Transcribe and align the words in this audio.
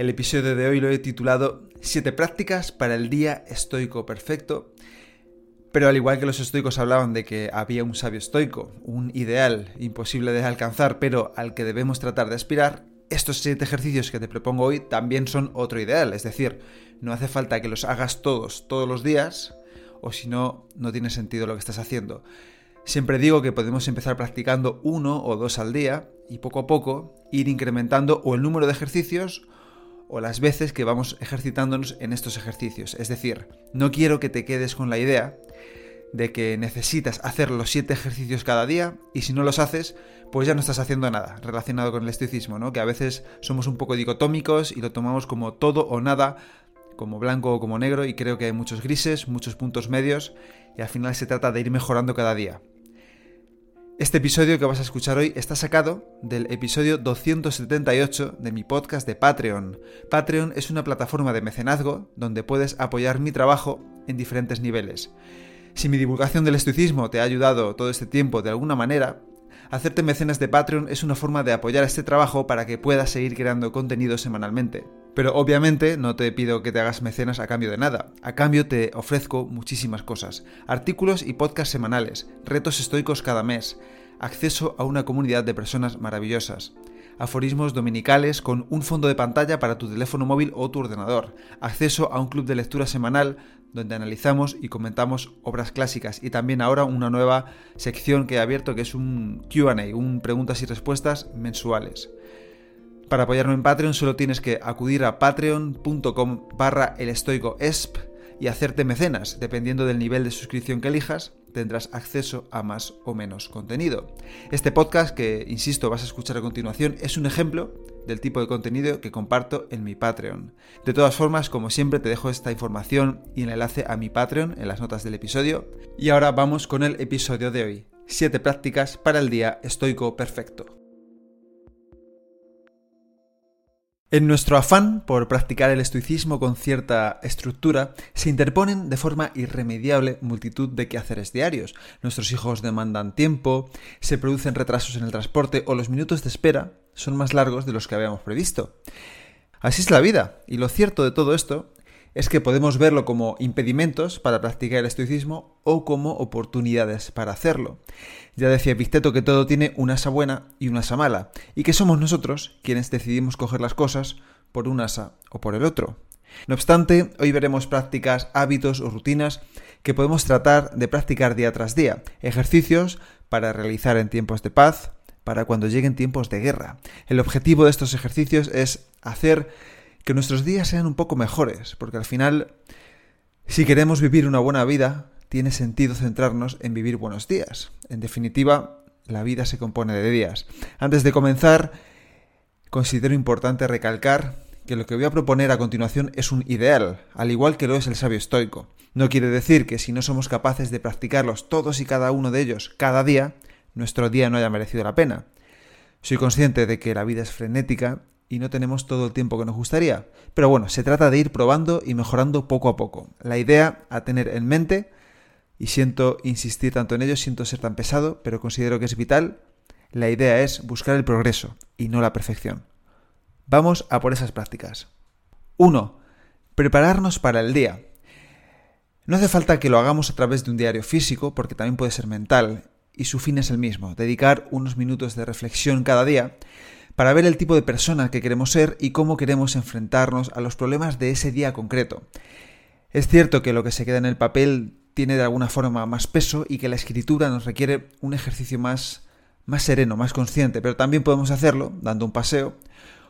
El 0.00 0.08
episodio 0.08 0.56
de 0.56 0.66
hoy 0.66 0.80
lo 0.80 0.88
he 0.88 0.98
titulado 0.98 1.68
7 1.82 2.12
prácticas 2.12 2.72
para 2.72 2.94
el 2.94 3.10
día 3.10 3.44
estoico 3.48 4.06
perfecto. 4.06 4.72
Pero 5.72 5.88
al 5.88 5.96
igual 5.96 6.18
que 6.18 6.24
los 6.24 6.40
estoicos 6.40 6.78
hablaban 6.78 7.12
de 7.12 7.26
que 7.26 7.50
había 7.52 7.84
un 7.84 7.94
sabio 7.94 8.16
estoico, 8.16 8.72
un 8.82 9.10
ideal 9.12 9.74
imposible 9.78 10.32
de 10.32 10.42
alcanzar, 10.42 11.00
pero 11.00 11.34
al 11.36 11.52
que 11.52 11.64
debemos 11.64 12.00
tratar 12.00 12.30
de 12.30 12.36
aspirar, 12.36 12.86
estos 13.10 13.42
7 13.42 13.62
ejercicios 13.62 14.10
que 14.10 14.18
te 14.18 14.26
propongo 14.26 14.64
hoy 14.64 14.80
también 14.80 15.28
son 15.28 15.50
otro 15.52 15.78
ideal. 15.78 16.14
Es 16.14 16.22
decir, 16.22 16.60
no 17.02 17.12
hace 17.12 17.28
falta 17.28 17.60
que 17.60 17.68
los 17.68 17.84
hagas 17.84 18.22
todos, 18.22 18.68
todos 18.68 18.88
los 18.88 19.02
días, 19.02 19.54
o 20.00 20.12
si 20.12 20.28
no, 20.28 20.66
no 20.76 20.92
tiene 20.92 21.10
sentido 21.10 21.46
lo 21.46 21.52
que 21.52 21.60
estás 21.60 21.78
haciendo. 21.78 22.24
Siempre 22.86 23.18
digo 23.18 23.42
que 23.42 23.52
podemos 23.52 23.86
empezar 23.86 24.16
practicando 24.16 24.80
uno 24.82 25.22
o 25.22 25.36
dos 25.36 25.58
al 25.58 25.74
día 25.74 26.08
y 26.30 26.38
poco 26.38 26.60
a 26.60 26.66
poco 26.66 27.14
ir 27.30 27.48
incrementando 27.48 28.22
o 28.24 28.34
el 28.34 28.40
número 28.40 28.64
de 28.64 28.72
ejercicios 28.72 29.46
o 30.10 30.20
las 30.20 30.40
veces 30.40 30.72
que 30.72 30.84
vamos 30.84 31.16
ejercitándonos 31.20 31.96
en 32.00 32.12
estos 32.12 32.36
ejercicios. 32.36 32.94
Es 32.94 33.08
decir, 33.08 33.48
no 33.72 33.90
quiero 33.90 34.20
que 34.20 34.28
te 34.28 34.44
quedes 34.44 34.74
con 34.74 34.90
la 34.90 34.98
idea 34.98 35.36
de 36.12 36.32
que 36.32 36.58
necesitas 36.58 37.20
hacer 37.22 37.50
los 37.50 37.70
siete 37.70 37.94
ejercicios 37.94 38.44
cada 38.44 38.66
día 38.66 38.96
y 39.14 39.22
si 39.22 39.32
no 39.32 39.44
los 39.44 39.58
haces, 39.58 39.94
pues 40.32 40.46
ya 40.46 40.54
no 40.54 40.60
estás 40.60 40.78
haciendo 40.78 41.10
nada 41.10 41.36
relacionado 41.42 41.92
con 41.92 42.02
el 42.02 42.08
estoicismo, 42.08 42.58
¿no? 42.58 42.72
Que 42.72 42.80
a 42.80 42.84
veces 42.84 43.24
somos 43.40 43.66
un 43.66 43.76
poco 43.76 43.96
dicotómicos 43.96 44.72
y 44.72 44.80
lo 44.80 44.92
tomamos 44.92 45.26
como 45.26 45.54
todo 45.54 45.86
o 45.86 46.00
nada, 46.00 46.36
como 46.96 47.18
blanco 47.18 47.54
o 47.54 47.60
como 47.60 47.78
negro 47.78 48.04
y 48.04 48.14
creo 48.14 48.38
que 48.38 48.46
hay 48.46 48.52
muchos 48.52 48.82
grises, 48.82 49.28
muchos 49.28 49.56
puntos 49.56 49.88
medios 49.88 50.34
y 50.76 50.82
al 50.82 50.88
final 50.88 51.14
se 51.14 51.26
trata 51.26 51.52
de 51.52 51.60
ir 51.60 51.70
mejorando 51.70 52.14
cada 52.14 52.34
día. 52.34 52.60
Este 54.00 54.16
episodio 54.16 54.58
que 54.58 54.64
vas 54.64 54.78
a 54.78 54.82
escuchar 54.82 55.18
hoy 55.18 55.34
está 55.36 55.54
sacado 55.54 56.02
del 56.22 56.50
episodio 56.50 56.96
278 56.96 58.36
de 58.38 58.50
mi 58.50 58.64
podcast 58.64 59.06
de 59.06 59.14
Patreon. 59.14 59.78
Patreon 60.10 60.54
es 60.56 60.70
una 60.70 60.82
plataforma 60.84 61.34
de 61.34 61.42
mecenazgo 61.42 62.10
donde 62.16 62.42
puedes 62.42 62.80
apoyar 62.80 63.20
mi 63.20 63.30
trabajo 63.30 63.78
en 64.06 64.16
diferentes 64.16 64.60
niveles. 64.60 65.10
Si 65.74 65.90
mi 65.90 65.98
divulgación 65.98 66.46
del 66.46 66.54
estoicismo 66.54 67.10
te 67.10 67.20
ha 67.20 67.24
ayudado 67.24 67.76
todo 67.76 67.90
este 67.90 68.06
tiempo 68.06 68.40
de 68.40 68.48
alguna 68.48 68.74
manera, 68.74 69.20
hacerte 69.70 70.02
mecenas 70.02 70.38
de 70.38 70.48
Patreon 70.48 70.88
es 70.88 71.02
una 71.02 71.14
forma 71.14 71.42
de 71.42 71.52
apoyar 71.52 71.84
este 71.84 72.02
trabajo 72.02 72.46
para 72.46 72.66
que 72.66 72.78
puedas 72.78 73.10
seguir 73.10 73.34
creando 73.34 73.72
contenido 73.72 74.18
semanalmente. 74.18 74.84
Pero 75.14 75.34
obviamente 75.34 75.96
no 75.96 76.16
te 76.16 76.30
pido 76.32 76.62
que 76.62 76.72
te 76.72 76.80
hagas 76.80 77.02
mecenas 77.02 77.40
a 77.40 77.46
cambio 77.46 77.70
de 77.70 77.78
nada. 77.78 78.12
A 78.22 78.34
cambio 78.34 78.66
te 78.66 78.90
ofrezco 78.94 79.46
muchísimas 79.46 80.02
cosas. 80.02 80.44
Artículos 80.66 81.22
y 81.22 81.32
podcasts 81.32 81.72
semanales, 81.72 82.28
retos 82.44 82.80
estoicos 82.80 83.22
cada 83.22 83.42
mes, 83.42 83.78
acceso 84.18 84.74
a 84.78 84.84
una 84.84 85.04
comunidad 85.04 85.44
de 85.44 85.54
personas 85.54 86.00
maravillosas, 86.00 86.74
aforismos 87.18 87.74
dominicales 87.74 88.40
con 88.42 88.66
un 88.70 88.82
fondo 88.82 89.08
de 89.08 89.14
pantalla 89.14 89.58
para 89.58 89.78
tu 89.78 89.88
teléfono 89.88 90.26
móvil 90.26 90.52
o 90.54 90.70
tu 90.70 90.80
ordenador, 90.80 91.34
acceso 91.60 92.12
a 92.12 92.20
un 92.20 92.28
club 92.28 92.46
de 92.46 92.54
lectura 92.54 92.86
semanal 92.86 93.36
donde 93.72 93.94
analizamos 93.94 94.56
y 94.60 94.68
comentamos 94.68 95.32
obras 95.42 95.72
clásicas 95.72 96.22
y 96.22 96.30
también 96.30 96.60
ahora 96.60 96.84
una 96.84 97.10
nueva 97.10 97.46
sección 97.76 98.26
que 98.26 98.36
he 98.36 98.40
abierto 98.40 98.74
que 98.74 98.82
es 98.82 98.94
un 98.94 99.46
QA, 99.52 99.74
un 99.94 100.20
preguntas 100.20 100.62
y 100.62 100.66
respuestas 100.66 101.28
mensuales. 101.34 102.10
Para 103.08 103.24
apoyarme 103.24 103.54
en 103.54 103.62
Patreon 103.62 103.94
solo 103.94 104.14
tienes 104.14 104.40
que 104.40 104.60
acudir 104.62 105.04
a 105.04 105.18
patreon.com 105.18 106.48
barra 106.56 106.94
esp 106.98 107.96
y 108.38 108.46
hacerte 108.46 108.84
mecenas. 108.84 109.38
Dependiendo 109.40 109.84
del 109.84 109.98
nivel 109.98 110.24
de 110.24 110.30
suscripción 110.30 110.80
que 110.80 110.88
elijas, 110.88 111.32
tendrás 111.52 111.90
acceso 111.92 112.44
a 112.50 112.62
más 112.62 112.94
o 113.04 113.14
menos 113.14 113.48
contenido. 113.48 114.06
Este 114.50 114.72
podcast 114.72 115.14
que, 115.14 115.44
insisto, 115.48 115.90
vas 115.90 116.02
a 116.02 116.06
escuchar 116.06 116.36
a 116.36 116.40
continuación 116.40 116.96
es 117.00 117.16
un 117.16 117.26
ejemplo 117.26 117.74
del 118.10 118.20
tipo 118.20 118.40
de 118.40 118.48
contenido 118.48 119.00
que 119.00 119.12
comparto 119.12 119.68
en 119.70 119.84
mi 119.84 119.94
Patreon. 119.94 120.52
De 120.84 120.92
todas 120.92 121.14
formas, 121.14 121.48
como 121.48 121.70
siempre, 121.70 122.00
te 122.00 122.08
dejo 122.08 122.28
esta 122.28 122.50
información 122.50 123.22
y 123.36 123.44
el 123.44 123.50
enlace 123.50 123.84
a 123.88 123.96
mi 123.96 124.10
Patreon 124.10 124.56
en 124.58 124.68
las 124.68 124.80
notas 124.80 125.04
del 125.04 125.14
episodio. 125.14 125.70
Y 125.96 126.10
ahora 126.10 126.32
vamos 126.32 126.66
con 126.66 126.82
el 126.82 127.00
episodio 127.00 127.50
de 127.50 127.64
hoy. 127.64 127.86
7 128.06 128.40
prácticas 128.40 128.96
para 128.96 129.20
el 129.20 129.30
día 129.30 129.60
estoico 129.62 130.16
perfecto. 130.16 130.66
En 134.12 134.26
nuestro 134.26 134.56
afán 134.56 135.06
por 135.06 135.28
practicar 135.28 135.70
el 135.70 135.78
estoicismo 135.78 136.40
con 136.40 136.56
cierta 136.56 137.20
estructura, 137.22 137.94
se 138.12 138.28
interponen 138.28 138.90
de 138.90 138.96
forma 138.96 139.30
irremediable 139.36 140.18
multitud 140.20 140.68
de 140.68 140.88
quehaceres 140.88 141.32
diarios. 141.32 141.76
Nuestros 142.02 142.32
hijos 142.32 142.60
demandan 142.60 143.14
tiempo, 143.14 143.70
se 144.00 144.18
producen 144.18 144.56
retrasos 144.56 144.96
en 144.96 145.04
el 145.04 145.12
transporte 145.12 145.62
o 145.64 145.76
los 145.76 145.90
minutos 145.90 146.24
de 146.24 146.28
espera 146.28 146.72
son 147.00 147.16
más 147.16 147.34
largos 147.34 147.66
de 147.66 147.72
los 147.72 147.88
que 147.88 147.94
habíamos 147.94 148.20
previsto. 148.20 148.76
Así 149.60 149.82
es 149.82 149.90
la 149.90 150.00
vida, 150.00 150.40
y 150.46 150.56
lo 150.56 150.68
cierto 150.68 151.04
de 151.04 151.10
todo 151.10 151.34
esto 151.34 151.72
es 152.14 152.28
que 152.28 152.40
podemos 152.40 152.78
verlo 152.78 153.04
como 153.04 153.36
impedimentos 153.38 154.18
para 154.18 154.40
practicar 154.40 154.80
el 154.80 154.86
estoicismo 154.86 155.60
o 155.62 155.84
como 155.84 156.12
oportunidades 156.12 157.12
para 157.12 157.32
hacerlo. 157.32 157.78
Ya 158.36 158.48
decía 158.48 158.72
Epicteto 158.72 159.12
que 159.12 159.22
todo 159.22 159.46
tiene 159.46 159.72
una 159.76 159.94
asa 159.94 160.10
buena 160.10 160.48
y 160.58 160.68
una 160.68 160.80
asa 160.80 160.96
mala, 160.96 161.30
y 161.54 161.62
que 161.62 161.72
somos 161.72 162.00
nosotros 162.00 162.58
quienes 162.62 162.90
decidimos 162.90 163.36
coger 163.36 163.60
las 163.60 163.74
cosas 163.74 164.16
por 164.50 164.66
un 164.66 164.80
asa 164.80 165.14
o 165.30 165.40
por 165.40 165.54
el 165.54 165.64
otro. 165.64 165.96
No 166.46 166.54
obstante, 166.54 167.10
hoy 167.18 167.32
veremos 167.32 167.66
prácticas, 167.66 168.28
hábitos 168.34 168.80
o 168.80 168.90
rutinas 168.90 169.40
que 169.82 169.94
podemos 169.94 170.24
tratar 170.24 170.74
de 170.74 170.88
practicar 170.88 171.34
día 171.34 171.52
tras 171.52 171.74
día, 171.74 172.02
ejercicios 172.20 172.98
para 173.28 173.52
realizar 173.52 173.96
en 173.96 174.08
tiempos 174.08 174.42
de 174.42 174.50
paz, 174.50 174.92
para 175.24 175.44
cuando 175.44 175.66
lleguen 175.66 175.94
tiempos 175.94 176.30
de 176.30 176.40
guerra. 176.40 176.78
El 177.06 177.20
objetivo 177.20 177.64
de 177.64 177.70
estos 177.70 177.94
ejercicios 177.94 178.48
es 178.48 178.86
hacer 179.02 179.50
que 180.04 180.14
nuestros 180.14 180.44
días 180.44 180.68
sean 180.68 180.86
un 180.86 180.94
poco 180.94 181.16
mejores, 181.16 181.76
porque 181.76 181.96
al 181.96 182.04
final, 182.04 182.54
si 183.46 183.64
queremos 183.64 184.00
vivir 184.00 184.26
una 184.26 184.38
buena 184.38 184.64
vida, 184.64 185.10
tiene 185.28 185.50
sentido 185.50 185.94
centrarnos 185.94 186.56
en 186.60 186.74
vivir 186.74 186.96
buenos 186.96 187.28
días. 187.28 187.70
En 187.88 188.00
definitiva, 188.00 188.84
la 189.06 189.22
vida 189.22 189.46
se 189.46 189.58
compone 189.58 189.92
de 189.92 190.10
días. 190.10 190.46
Antes 190.78 191.02
de 191.02 191.12
comenzar, 191.12 191.72
considero 192.70 193.14
importante 193.14 193.66
recalcar 193.66 194.44
que 194.66 194.76
lo 194.76 194.86
que 194.86 194.94
voy 194.94 195.04
a 195.04 195.10
proponer 195.10 195.50
a 195.50 195.58
continuación 195.58 196.12
es 196.14 196.32
un 196.32 196.44
ideal, 196.46 197.00
al 197.14 197.30
igual 197.30 197.56
que 197.56 197.66
lo 197.66 197.76
es 197.76 197.86
el 197.86 197.96
sabio 197.96 198.18
estoico. 198.18 198.68
No 198.94 199.08
quiere 199.08 199.28
decir 199.28 199.66
que 199.66 199.78
si 199.78 199.92
no 199.92 200.02
somos 200.02 200.28
capaces 200.28 200.70
de 200.70 200.80
practicarlos 200.80 201.48
todos 201.48 201.80
y 201.80 201.86
cada 201.86 202.10
uno 202.12 202.30
de 202.30 202.40
ellos 202.40 202.74
cada 202.76 203.04
día, 203.04 203.34
nuestro 203.74 204.10
día 204.10 204.30
no 204.30 204.38
haya 204.38 204.50
merecido 204.50 204.84
la 204.84 204.94
pena. 204.94 205.26
Soy 206.02 206.16
consciente 206.16 206.66
de 206.66 206.78
que 206.78 206.94
la 206.94 207.04
vida 207.04 207.22
es 207.22 207.30
frenética 207.30 208.02
y 208.28 208.38
no 208.38 208.48
tenemos 208.48 208.86
todo 208.86 209.06
el 209.06 209.12
tiempo 209.12 209.38
que 209.38 209.44
nos 209.44 209.56
gustaría. 209.56 210.06
Pero 210.34 210.48
bueno, 210.48 210.68
se 210.68 210.82
trata 210.82 211.10
de 211.10 211.18
ir 211.18 211.32
probando 211.32 211.82
y 211.84 211.94
mejorando 211.94 212.48
poco 212.48 212.68
a 212.68 212.76
poco. 212.76 213.08
La 213.20 213.38
idea 213.38 213.84
a 213.90 214.04
tener 214.04 214.28
en 214.28 214.46
mente, 214.46 214.90
y 215.58 215.66
siento 215.66 216.16
insistir 216.24 216.72
tanto 216.72 216.94
en 216.94 217.02
ello, 217.02 217.16
siento 217.16 217.44
ser 217.44 217.58
tan 217.58 217.74
pesado, 217.74 218.22
pero 218.22 218.40
considero 218.40 218.78
que 218.78 218.86
es 218.86 218.96
vital, 218.96 219.40
la 219.90 220.08
idea 220.08 220.40
es 220.40 220.64
buscar 220.66 220.96
el 220.96 221.04
progreso 221.04 221.56
y 221.76 221.88
no 221.88 222.00
la 222.00 222.12
perfección. 222.12 222.64
Vamos 223.46 223.86
a 223.90 224.00
por 224.00 224.12
esas 224.12 224.30
prácticas. 224.32 224.88
1. 225.56 225.98
Prepararnos 226.54 227.18
para 227.18 227.40
el 227.40 227.52
día. 227.52 227.84
No 229.06 229.16
hace 229.16 229.28
falta 229.28 229.58
que 229.58 229.68
lo 229.68 229.78
hagamos 229.78 230.08
a 230.08 230.14
través 230.14 230.44
de 230.44 230.52
un 230.52 230.56
diario 230.56 230.84
físico, 230.84 231.34
porque 231.34 231.56
también 231.56 231.76
puede 231.76 231.90
ser 231.90 232.06
mental, 232.06 232.69
y 232.94 233.04
su 233.04 233.18
fin 233.18 233.38
es 233.38 233.50
el 233.50 233.58
mismo, 233.58 233.94
dedicar 233.94 234.48
unos 234.50 234.76
minutos 234.76 235.14
de 235.16 235.24
reflexión 235.24 235.84
cada 235.84 236.04
día 236.04 236.36
para 236.96 237.12
ver 237.12 237.24
el 237.24 237.36
tipo 237.36 237.54
de 237.54 237.62
persona 237.62 238.10
que 238.10 238.20
queremos 238.20 238.50
ser 238.50 238.76
y 238.80 238.90
cómo 238.90 239.16
queremos 239.16 239.56
enfrentarnos 239.56 240.30
a 240.34 240.40
los 240.40 240.56
problemas 240.56 240.98
de 240.98 241.10
ese 241.10 241.32
día 241.32 241.52
concreto. 241.52 242.02
Es 242.90 243.08
cierto 243.08 243.42
que 243.42 243.52
lo 243.52 243.64
que 243.64 243.72
se 243.72 243.86
queda 243.86 243.98
en 243.98 244.06
el 244.06 244.16
papel 244.16 244.74
tiene 244.94 245.16
de 245.16 245.22
alguna 245.22 245.48
forma 245.48 245.86
más 245.86 246.06
peso 246.06 246.44
y 246.48 246.58
que 246.58 246.68
la 246.68 246.76
escritura 246.76 247.28
nos 247.28 247.44
requiere 247.44 247.88
un 248.00 248.12
ejercicio 248.12 248.58
más, 248.58 249.06
más 249.46 249.62
sereno, 249.62 249.96
más 249.96 250.12
consciente, 250.12 250.60
pero 250.60 250.76
también 250.76 251.02
podemos 251.02 251.30
hacerlo 251.30 251.72
dando 251.80 252.04
un 252.04 252.12
paseo 252.12 252.56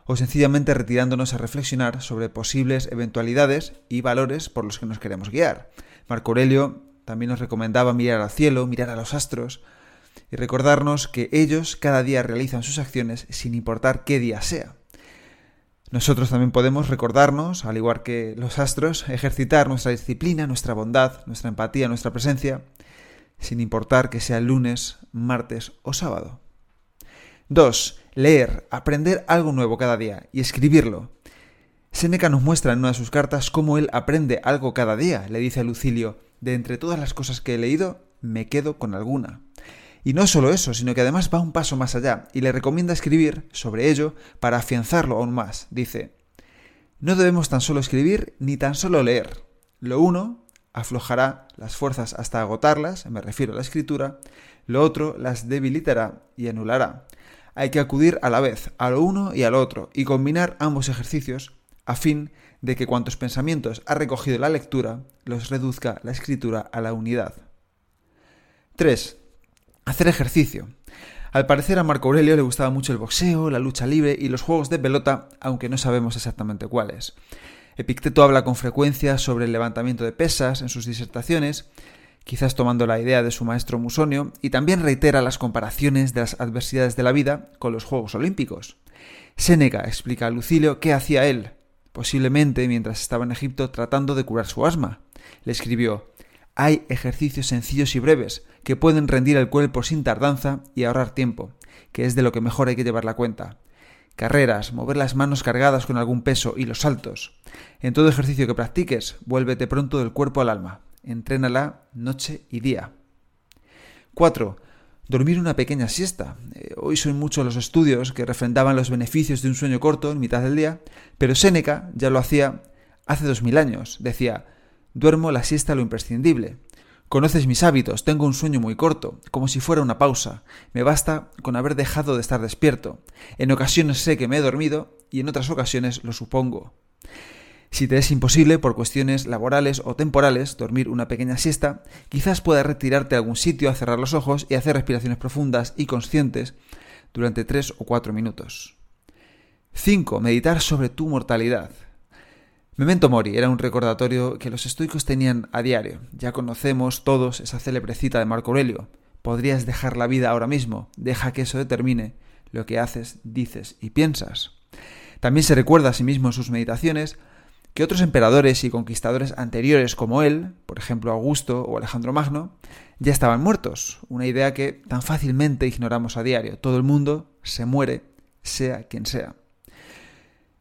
o 0.05 0.17
sencillamente 0.17 0.75
retirándonos 0.75 1.35
a 1.35 1.39
reflexionar 1.39 2.03
sobre 2.03 2.29
posibles 2.29 2.89
eventualidades 2.93 3.73
y 3.89 4.03
valores 4.03 4.49
por 4.49 4.65
los 4.65 4.79
que 4.79 4.87
nos 4.87 4.99
queremos 4.99 5.31
guiar. 5.31 5.71
Marco 6.09 6.33
Aurelio 6.33 6.83
también 7.05 7.31
nos 7.31 7.41
recomendaba 7.41 7.93
mirar 7.93 8.21
al 8.21 8.31
cielo, 8.31 8.67
mirar 8.67 8.91
a 8.91 8.97
los 8.97 9.15
astros, 9.15 9.63
y 10.31 10.37
recordarnos 10.37 11.09
que 11.09 11.29
ellos 11.33 11.77
cada 11.77 12.03
día 12.03 12.23
realizan 12.23 12.63
sus 12.63 12.79
acciones 12.79 13.27
sin 13.31 13.55
importar 13.55 14.05
qué 14.05 14.19
día 14.19 14.43
sea. 14.43 14.77
Nosotros 15.91 16.31
también 16.31 16.53
podemos 16.53 16.89
recordarnos, 16.89 17.65
al 17.65 17.77
igual 17.77 18.05
que 18.05 18.35
los 18.37 18.61
astros, 18.61 19.09
ejercitar 19.09 19.69
nuestra 19.69 19.91
disciplina, 19.91 20.47
nuestra 20.47 20.73
bondad, 20.73 21.27
nuestra 21.27 21.49
empatía, 21.49 21.89
nuestra 21.89 22.13
presencia, 22.13 22.63
sin 23.41 23.59
importar 23.59 24.09
que 24.09 24.21
sea 24.21 24.41
lunes, 24.41 24.99
martes 25.11 25.73
o 25.83 25.93
sábado. 25.93 26.41
2. 27.49 27.99
Leer, 28.15 28.69
aprender 28.71 29.25
algo 29.27 29.51
nuevo 29.51 29.79
cada 29.79 29.97
día 29.97 30.29
y 30.33 30.41
escribirlo. 30.41 31.11
Séneca 31.91 32.29
nos 32.29 32.43
muestra 32.43 32.73
en 32.73 32.79
una 32.79 32.89
de 32.89 32.95
sus 32.95 33.11
cartas 33.11 33.51
cómo 33.51 33.77
él 33.77 33.91
aprende 33.93 34.41
algo 34.45 34.75
cada 34.75 34.97
día. 34.97 35.27
Le 35.29 35.41
dice 35.41 35.59
a 35.59 35.65
Lucilio, 35.65 36.19
de 36.41 36.55
entre 36.55 36.79
todas 36.79 36.99
las 36.99 37.15
cosas 37.15 37.41
que 37.41 37.55
he 37.55 37.59
leído, 37.59 38.05
me 38.21 38.49
quedo 38.49 38.79
con 38.79 38.95
alguna. 38.95 39.41
Y 40.03 40.15
no 40.15 40.27
solo 40.27 40.51
eso, 40.51 40.73
sino 40.73 40.95
que 40.95 41.03
además 41.03 41.31
va 41.33 41.41
un 41.41 41.53
paso 41.53 41.77
más 41.77 41.95
allá 41.95 42.29
y 42.33 42.41
le 42.41 42.53
recomienda 42.53 42.93
escribir 42.93 43.49
sobre 43.53 43.91
ello 43.91 44.15
para 44.41 44.57
afianzarlo 44.57 45.17
aún 45.17 45.33
más. 45.33 45.67
Dice, 45.71 46.17
no 47.01 47.17
debemos 47.17 47.49
tan 47.49 47.61
solo 47.61 47.81
escribir 47.81 48.35
ni 48.39 48.57
tan 48.57 48.75
solo 48.75 49.03
leer. 49.03 49.45
Lo 49.79 50.01
uno 50.01 50.47
aflojará 50.73 51.49
las 51.57 51.77
fuerzas 51.77 52.15
hasta 52.15 52.41
agotarlas, 52.41 53.07
me 53.07 53.21
refiero 53.21 53.53
a 53.53 53.57
la 53.57 53.63
escritura, 53.63 54.21
lo 54.67 54.83
otro 54.83 55.17
las 55.19 55.49
debilitará 55.49 56.23
y 56.37 56.49
anulará. 56.49 57.07
Hay 57.55 57.71
que 57.71 57.81
acudir 57.81 58.19
a 58.23 58.31
la 58.31 58.41
vez 58.41 58.71
a 58.79 58.91
lo 58.91 59.03
uno 59.03 59.35
y 59.35 59.43
al 59.43 59.55
otro 59.55 59.91
y 59.93 60.05
combinar 60.05 60.57
ambos 60.61 60.89
ejercicios 60.89 61.53
a 61.85 61.97
fin 61.97 62.31
de 62.63 62.77
que 62.77 62.87
cuantos 62.87 63.17
pensamientos 63.17 63.83
ha 63.87 63.95
recogido 63.95 64.39
la 64.39 64.49
lectura 64.49 65.01
los 65.25 65.51
reduzca 65.51 66.01
la 66.03 66.13
escritura 66.13 66.61
a 66.61 66.81
la 66.81 66.93
unidad. 66.93 67.35
3. 68.77 69.17
Hacer 69.85 70.09
ejercicio. 70.09 70.69
Al 71.33 71.47
parecer 71.47 71.79
a 71.79 71.85
Marco 71.85 72.09
Aurelio 72.09 72.35
le 72.35 72.43
gustaba 72.43 72.71
mucho 72.71 72.93
el 72.93 72.99
boxeo, 72.99 73.51
la 73.51 73.59
lucha 73.59 73.87
libre 73.87 74.17
y 74.19 74.29
los 74.29 74.43
juegos 74.43 74.69
de 74.69 74.79
pelota, 74.79 75.29
aunque 75.41 75.69
no 75.69 75.79
sabemos 75.79 76.17
exactamente 76.17 76.67
cuáles. 76.67 77.15
Epicteto 77.77 78.23
habla 78.23 78.45
con 78.45 78.57
frecuencia 78.57 79.17
sobre 79.17 79.45
el 79.45 79.53
levantamiento 79.53 80.05
de 80.05 80.13
pesas 80.13 80.61
en 80.61 80.69
sus 80.69 80.87
disertaciones, 80.87 81.71
quizás 82.25 82.57
tomando 82.57 82.87
la 82.87 82.99
idea 82.99 83.23
de 83.23 83.31
su 83.31 83.45
maestro 83.45 83.79
Musonio, 83.79 84.33
y 84.43 84.51
también 84.51 84.83
reitera 84.83 85.23
las 85.23 85.39
comparaciones 85.39 86.13
de 86.13 86.23
las 86.23 86.41
adversidades 86.41 86.97
de 86.97 87.05
la 87.05 87.13
vida 87.13 87.51
con 87.59 87.73
los 87.73 87.85
Juegos 87.85 88.15
Olímpicos. 88.15 88.77
Séneca 89.37 89.81
explica 89.81 90.27
a 90.27 90.31
Lucilio 90.31 90.81
qué 90.81 90.93
hacía 90.93 91.27
él, 91.27 91.53
posiblemente 91.93 92.67
mientras 92.69 93.01
estaba 93.01 93.25
en 93.25 93.33
Egipto 93.33 93.71
tratando 93.71 94.15
de 94.15 94.25
curar 94.25 94.47
su 94.47 94.67
asma. 94.67 95.01
Le 95.45 95.53
escribió 95.53 96.13
Hay 96.55 96.85
ejercicios 96.89 97.47
sencillos 97.47 97.95
y 97.97 97.99
breves 97.99 98.45
que 98.65 98.77
pueden 98.77 99.09
rendir 99.09 99.37
el 99.37 99.49
cuerpo 99.49 99.83
sin 99.83 100.05
tardanza 100.05 100.61
y 100.75 100.85
ahorrar 100.85 101.15
tiempo, 101.15 101.53
que 101.93 102.05
es 102.05 102.15
de 102.15 102.23
lo 102.23 102.33
que 102.33 102.41
mejor 102.41 102.69
hay 102.69 102.77
que 102.77 102.85
llevar 102.85 103.05
la 103.05 103.15
cuenta. 103.15 103.59
Carreras, 104.17 104.73
mover 104.73 104.97
las 104.97 105.15
manos 105.15 105.43
cargadas 105.43 105.87
con 105.87 105.97
algún 105.97 106.23
peso 106.23 106.55
y 106.57 106.67
los 106.67 106.81
saltos. 106.81 107.41
En 107.81 107.95
todo 107.95 108.09
ejercicio 108.09 108.47
que 108.47 108.55
practiques, 108.55 109.17
vuélvete 109.25 109.67
pronto 109.67 109.99
del 109.99 110.13
cuerpo 110.13 110.41
al 110.41 110.51
alma. 110.51 110.81
Entrénala 111.03 111.85
noche 111.95 112.47
y 112.51 112.61
día. 112.61 112.93
4. 114.15 114.57
Dormir 115.11 115.41
una 115.41 115.57
pequeña 115.57 115.89
siesta. 115.89 116.37
Eh, 116.55 116.73
hoy 116.77 116.97
son 116.97 117.19
muchos 117.19 117.45
los 117.45 117.57
estudios 117.57 118.13
que 118.13 118.25
refrendaban 118.25 118.77
los 118.77 118.91
beneficios 118.91 119.43
de 119.43 119.49
un 119.49 119.57
sueño 119.57 119.81
corto 119.81 120.13
en 120.13 120.21
mitad 120.21 120.41
del 120.41 120.55
día, 120.55 120.83
pero 121.19 121.35
Séneca 121.35 121.91
ya 121.97 122.11
lo 122.11 122.21
hacía 122.21 122.63
hace 123.07 123.27
dos 123.27 123.43
mil 123.43 123.59
años. 123.59 123.97
Decía, 123.99 124.47
duermo 124.95 125.33
la 125.33 125.43
siesta 125.43 125.75
lo 125.75 125.83
imprescindible. 125.83 126.59
Conoces 127.09 127.49
mis 127.49 127.65
hábitos, 127.65 128.05
tengo 128.05 128.25
un 128.25 128.35
sueño 128.35 128.61
muy 128.61 128.77
corto, 128.77 129.21
como 129.33 129.49
si 129.49 129.59
fuera 129.59 129.83
una 129.83 129.99
pausa. 129.99 130.45
Me 130.75 130.85
basta 130.85 131.33
con 131.43 131.57
haber 131.57 131.75
dejado 131.75 132.15
de 132.15 132.21
estar 132.21 132.41
despierto. 132.41 133.03
En 133.37 133.51
ocasiones 133.51 133.99
sé 133.99 134.17
que 134.17 134.29
me 134.29 134.37
he 134.37 134.41
dormido 134.41 134.97
y 135.11 135.19
en 135.19 135.29
otras 135.29 135.51
ocasiones 135.51 136.05
lo 136.05 136.13
supongo. 136.13 136.73
Si 137.71 137.87
te 137.87 137.99
es 137.99 138.11
imposible, 138.11 138.59
por 138.59 138.75
cuestiones 138.75 139.27
laborales 139.27 139.81
o 139.85 139.95
temporales, 139.95 140.57
dormir 140.57 140.89
una 140.89 141.09
pequeña 141.09 141.37
siesta, 141.37 141.83
quizás 142.09 142.41
puedas 142.41 142.67
retirarte 142.67 143.15
a 143.15 143.19
algún 143.19 143.37
sitio 143.37 143.71
a 143.71 143.75
cerrar 143.75 143.99
los 143.99 144.13
ojos 144.13 144.47
y 144.49 144.55
hacer 144.55 144.75
respiraciones 144.75 145.19
profundas 145.19 145.75
y 145.77 145.87
conscientes 145.87 146.55
durante 147.15 147.45
3 147.45 147.75
o 147.79 147.85
4 147.85 148.13
minutos. 148.13 148.77
5. 149.73 150.21
Meditar 150.21 150.61
sobre 150.61 150.89
tu 150.89 151.09
mortalidad. 151.09 151.71
Memento 152.77 153.09
Mori 153.09 153.37
era 153.37 153.49
un 153.49 153.59
recordatorio 153.59 154.39
que 154.39 154.51
los 154.51 154.67
estoicos 154.67 155.05
tenían 155.05 155.49
a 155.53 155.63
diario. 155.63 156.01
Ya 156.13 156.33
conocemos 156.33 157.05
todos 157.05 157.41
esa 157.41 157.61
célebre 157.61 157.95
cita 157.95 158.19
de 158.19 158.25
Marco 158.25 158.51
Aurelio. 158.51 158.89
Podrías 159.23 159.67
dejar 159.67 159.97
la 159.97 160.07
vida 160.07 160.31
ahora 160.31 160.47
mismo, 160.47 160.89
deja 160.97 161.33
que 161.33 161.43
eso 161.43 161.59
determine 161.59 162.15
lo 162.53 162.67
que 162.67 162.79
haces, 162.79 163.19
dices 163.23 163.77
y 163.81 163.91
piensas. 163.91 164.53
También 165.21 165.45
se 165.45 165.55
recuerda 165.55 165.91
a 165.91 165.93
sí 165.93 166.05
mismo 166.05 166.29
en 166.29 166.33
sus 166.33 166.51
meditaciones 166.51 167.19
que 167.75 167.85
otros 167.85 168.01
emperadores 168.01 168.65
y 168.65 168.71
conquistadores 168.71 169.35
anteriores 169.37 169.95
como 169.95 170.23
él, 170.23 170.55
por 170.67 170.79
ejemplo 170.79 171.13
Augusto 171.13 171.63
o 171.63 171.79
Alejandro 171.79 172.13
Magno, 172.13 172.59
ya 172.99 173.13
estaban 173.13 173.43
muertos, 173.43 173.99
una 174.09 174.27
idea 174.27 174.53
que 174.53 174.73
tan 174.73 175.03
fácilmente 175.03 175.67
ignoramos 175.67 176.17
a 176.17 176.23
diario. 176.23 176.59
Todo 176.59 176.77
el 176.77 176.83
mundo 176.83 177.31
se 177.43 177.65
muere, 177.65 178.03
sea 178.43 178.85
quien 178.89 179.07
sea. 179.07 179.35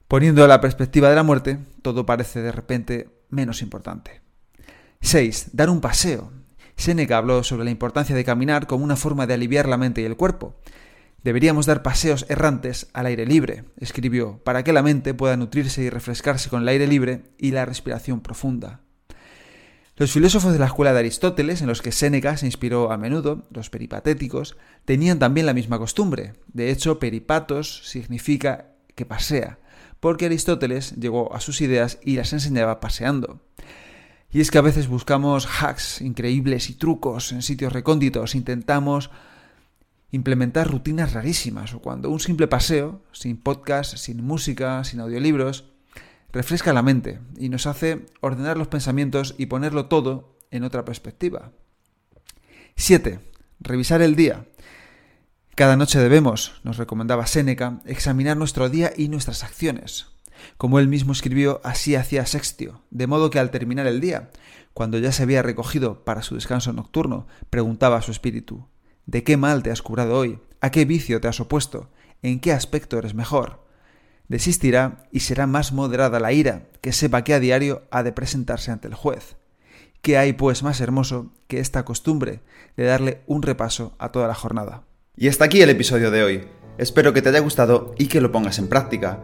Poniendo 0.08 0.48
la 0.48 0.62
perspectiva 0.62 1.10
de 1.10 1.16
la 1.16 1.24
muerte, 1.24 1.60
todo 1.82 2.06
parece 2.06 2.42
de 2.42 2.52
repente 2.52 3.10
menos 3.30 3.62
importante. 3.62 4.22
6. 5.02 5.50
Dar 5.54 5.70
un 5.70 5.82
paseo. 5.82 6.32
Seneca 6.76 7.18
habló 7.18 7.44
sobre 7.44 7.66
la 7.66 7.72
importancia 7.72 8.16
de 8.16 8.24
caminar 8.24 8.66
como 8.66 8.84
una 8.84 8.96
forma 8.96 9.28
de 9.28 9.34
aliviar 9.34 9.68
la 9.68 9.78
mente 9.78 10.02
y 10.02 10.06
el 10.06 10.16
cuerpo. 10.16 10.56
Deberíamos 11.24 11.66
dar 11.66 11.84
paseos 11.84 12.26
errantes 12.30 12.88
al 12.94 13.06
aire 13.06 13.26
libre, 13.26 13.66
escribió, 13.78 14.42
para 14.44 14.64
que 14.64 14.74
la 14.74 14.84
mente 14.84 15.14
pueda 15.14 15.36
nutrirse 15.38 15.82
y 15.82 15.90
refrescarse 15.90 16.50
con 16.50 16.62
el 16.62 16.68
aire 16.70 16.88
libre 16.88 17.24
y 17.38 17.52
la 17.52 17.66
respiración 17.66 18.22
profunda. 18.22 18.82
Los 19.98 20.14
filósofos 20.14 20.54
de 20.54 20.60
la 20.60 20.68
escuela 20.68 20.94
de 20.94 21.00
Aristóteles, 21.00 21.62
en 21.62 21.68
los 21.68 21.82
que 21.82 21.92
Séneca 21.92 22.38
se 22.38 22.46
inspiró 22.46 22.94
a 22.94 22.98
menudo, 22.98 23.48
los 23.52 23.70
peripatéticos, 23.70 24.56
tenían 24.86 25.20
también 25.20 25.46
la 25.46 25.54
misma 25.54 25.78
costumbre. 25.78 26.36
De 26.48 26.72
hecho, 26.72 27.00
peripatos 27.00 27.82
significa 27.84 28.68
que 28.96 29.06
pasea, 29.06 29.60
porque 30.00 30.28
Aristóteles 30.28 30.96
llegó 30.96 31.36
a 31.36 31.42
sus 31.42 31.60
ideas 31.60 32.00
y 32.02 32.16
las 32.16 32.32
enseñaba 32.32 32.80
paseando. 32.80 33.42
Y 34.32 34.40
es 34.40 34.52
que 34.52 34.58
a 34.58 34.62
veces 34.62 34.88
buscamos 34.88 35.46
hacks 35.46 36.00
increíbles 36.00 36.70
y 36.70 36.76
trucos 36.76 37.34
en 37.34 37.42
sitios 37.42 37.74
recónditos, 37.74 38.36
intentamos 38.36 39.10
implementar 40.12 40.70
rutinas 40.70 41.14
rarísimas, 41.14 41.74
o 41.74 41.80
cuando 41.80 42.10
un 42.10 42.20
simple 42.20 42.48
paseo, 42.48 43.04
sin 43.12 43.38
podcast, 43.38 43.98
sin 43.98 44.24
música, 44.24 44.84
sin 44.84 45.00
audiolibros, 45.00 45.66
refresca 46.32 46.74
la 46.74 46.82
mente 46.82 47.20
y 47.38 47.50
nos 47.50 47.68
hace 47.68 48.06
ordenar 48.22 48.58
los 48.58 48.68
pensamientos 48.68 49.36
y 49.38 49.48
ponerlo 49.48 49.86
todo 49.88 50.38
en 50.52 50.64
otra 50.64 50.86
perspectiva. 50.86 51.52
7. 52.76 53.20
Revisar 53.60 54.02
el 54.02 54.16
día. 54.16 54.46
Cada 55.56 55.76
noche 55.76 56.00
debemos, 56.00 56.62
nos 56.64 56.78
recomendaba 56.78 57.28
Séneca, 57.28 57.82
examinar 57.86 58.38
nuestro 58.38 58.70
día 58.70 58.94
y 58.96 59.10
nuestras 59.10 59.44
acciones. 59.44 60.08
Como 60.58 60.80
él 60.80 60.88
mismo 60.88 61.12
escribió, 61.12 61.60
así 61.66 61.96
hacía 61.96 62.26
Sextio, 62.26 62.82
de 62.92 63.08
modo 63.08 63.30
que 63.30 63.40
al 63.40 63.52
terminar 63.52 63.86
el 63.86 64.00
día, 64.00 64.32
cuando 64.74 64.98
ya 64.98 65.12
se 65.12 65.24
había 65.24 65.42
recogido 65.42 66.06
para 66.06 66.22
su 66.22 66.36
descanso 66.36 66.72
nocturno, 66.72 67.28
preguntaba 67.50 67.98
a 67.98 68.02
su 68.02 68.12
espíritu, 68.12 68.70
¿de 69.10 69.24
qué 69.24 69.38
mal 69.38 69.64
te 69.64 69.72
has 69.72 69.82
curado 69.82 70.16
hoy? 70.16 70.40
¿A 70.62 70.70
qué 70.70 70.86
vicio 70.86 71.20
te 71.20 71.28
has 71.28 71.40
opuesto? 71.40 71.90
¿En 72.22 72.40
qué 72.40 72.52
aspecto 72.52 73.00
eres 73.00 73.16
mejor? 73.16 73.66
Desistirá 74.28 75.08
y 75.12 75.22
será 75.22 75.48
más 75.48 75.72
moderada 75.72 76.20
la 76.20 76.32
ira, 76.32 76.68
que 76.82 76.94
sepa 76.94 77.24
que 77.24 77.34
a 77.34 77.40
diario 77.40 77.82
ha 77.90 78.04
de 78.04 78.12
presentarse 78.12 78.70
ante 78.70 78.88
el 78.88 78.94
juez. 78.94 79.36
¿Qué 80.04 80.20
hay 80.20 80.34
pues 80.34 80.62
más 80.62 80.80
hermoso 80.80 81.34
que 81.48 81.60
esta 81.60 81.86
costumbre 81.86 82.42
de 82.78 82.84
darle 82.84 83.22
un 83.26 83.42
repaso 83.42 83.96
a 83.98 84.12
toda 84.12 84.28
la 84.28 84.36
jornada? 84.36 84.84
Y 85.18 85.28
hasta 85.28 85.46
aquí 85.46 85.60
el 85.62 85.72
episodio 85.72 86.12
de 86.12 86.24
hoy. 86.24 86.48
Espero 86.78 87.12
que 87.12 87.24
te 87.24 87.30
haya 87.30 87.40
gustado 87.40 87.96
y 87.98 88.08
que 88.08 88.22
lo 88.22 88.32
pongas 88.32 88.60
en 88.60 88.70
práctica. 88.70 89.24